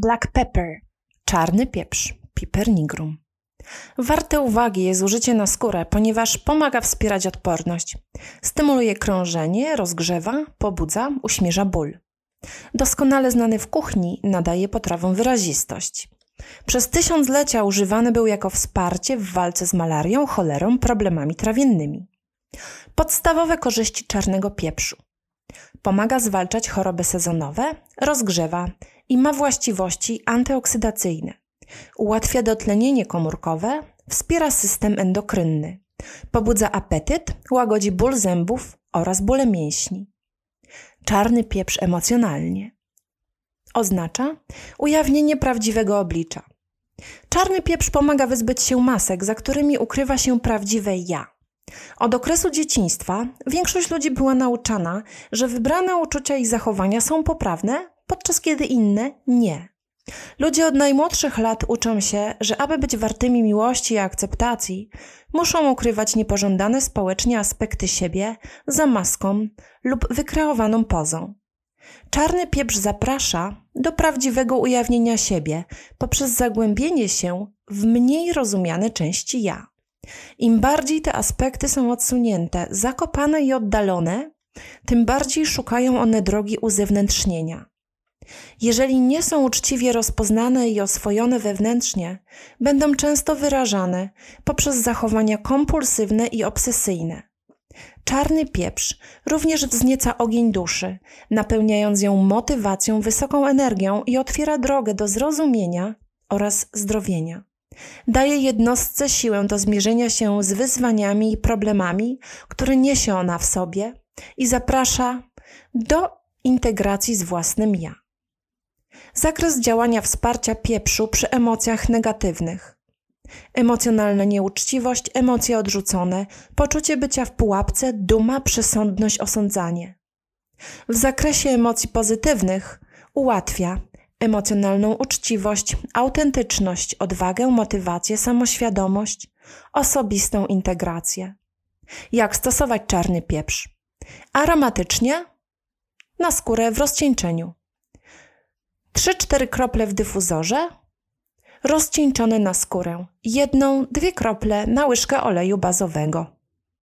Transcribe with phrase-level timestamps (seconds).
[0.00, 0.80] Black pepper,
[1.24, 3.18] czarny pieprz, piper nigrum.
[3.98, 7.96] Warte uwagi jest użycie na skórę, ponieważ pomaga wspierać odporność.
[8.42, 11.98] Stymuluje krążenie, rozgrzewa, pobudza, uśmierza ból.
[12.74, 16.08] Doskonale znany w kuchni, nadaje potrawom wyrazistość.
[16.66, 22.06] Przez tysiąclecia używany był jako wsparcie w walce z malarią, cholerą, problemami trawiennymi.
[22.94, 24.96] Podstawowe korzyści czarnego pieprzu.
[25.82, 28.70] Pomaga zwalczać choroby sezonowe, rozgrzewa
[29.08, 31.34] i ma właściwości antyoksydacyjne.
[31.96, 35.78] Ułatwia dotlenienie komórkowe, wspiera system endokrynny.
[36.30, 40.10] Pobudza apetyt, łagodzi ból zębów oraz bóle mięśni.
[41.04, 42.78] Czarny pieprz emocjonalnie.
[43.74, 44.36] Oznacza
[44.78, 46.42] ujawnienie prawdziwego oblicza.
[47.28, 51.37] Czarny pieprz pomaga wyzbyć się masek, za którymi ukrywa się prawdziwe ja.
[51.96, 58.40] Od okresu dzieciństwa większość ludzi była nauczana, że wybrane uczucia i zachowania są poprawne, podczas
[58.40, 59.68] kiedy inne nie.
[60.38, 64.88] Ludzie od najmłodszych lat uczą się, że aby być wartymi miłości i akceptacji,
[65.32, 69.48] muszą ukrywać niepożądane społecznie aspekty siebie za maską
[69.84, 71.34] lub wykreowaną pozą.
[72.10, 75.64] Czarny pieprz zaprasza do prawdziwego ujawnienia siebie
[75.98, 79.66] poprzez zagłębienie się w mniej rozumiane części ja.
[80.38, 84.30] Im bardziej te aspekty są odsunięte, zakopane i oddalone,
[84.86, 87.66] tym bardziej szukają one drogi uzewnętrznienia.
[88.60, 92.18] Jeżeli nie są uczciwie rozpoznane i oswojone wewnętrznie,
[92.60, 94.10] będą często wyrażane
[94.44, 97.22] poprzez zachowania kompulsywne i obsesyjne.
[98.04, 100.98] Czarny pieprz również wznieca ogień duszy,
[101.30, 105.94] napełniając ją motywacją, wysoką energią i otwiera drogę do zrozumienia
[106.28, 107.47] oraz zdrowienia.
[108.08, 113.92] Daje jednostce siłę do zmierzenia się z wyzwaniami i problemami, które niesie ona w sobie
[114.36, 115.22] i zaprasza
[115.74, 116.10] do
[116.44, 117.94] integracji z własnym ja.
[119.14, 122.78] Zakres działania wsparcia pieprzu przy emocjach negatywnych.
[123.54, 129.94] Emocjonalna nieuczciwość, emocje odrzucone, poczucie bycia w pułapce, duma, przesądność, osądzanie.
[130.88, 132.80] W zakresie emocji pozytywnych
[133.14, 133.80] ułatwia
[134.20, 139.26] emocjonalną uczciwość, autentyczność, odwagę, motywację, samoświadomość,
[139.72, 141.34] osobistą integrację.
[142.12, 143.68] Jak stosować czarny pieprz?
[144.32, 145.24] Aromatycznie
[146.18, 147.52] na skórę w rozcieńczeniu.
[148.96, 150.68] 3-4 krople w dyfuzorze,
[151.64, 153.06] rozcieńczone na skórę.
[153.24, 156.37] Jedną, dwie krople na łyżkę oleju bazowego.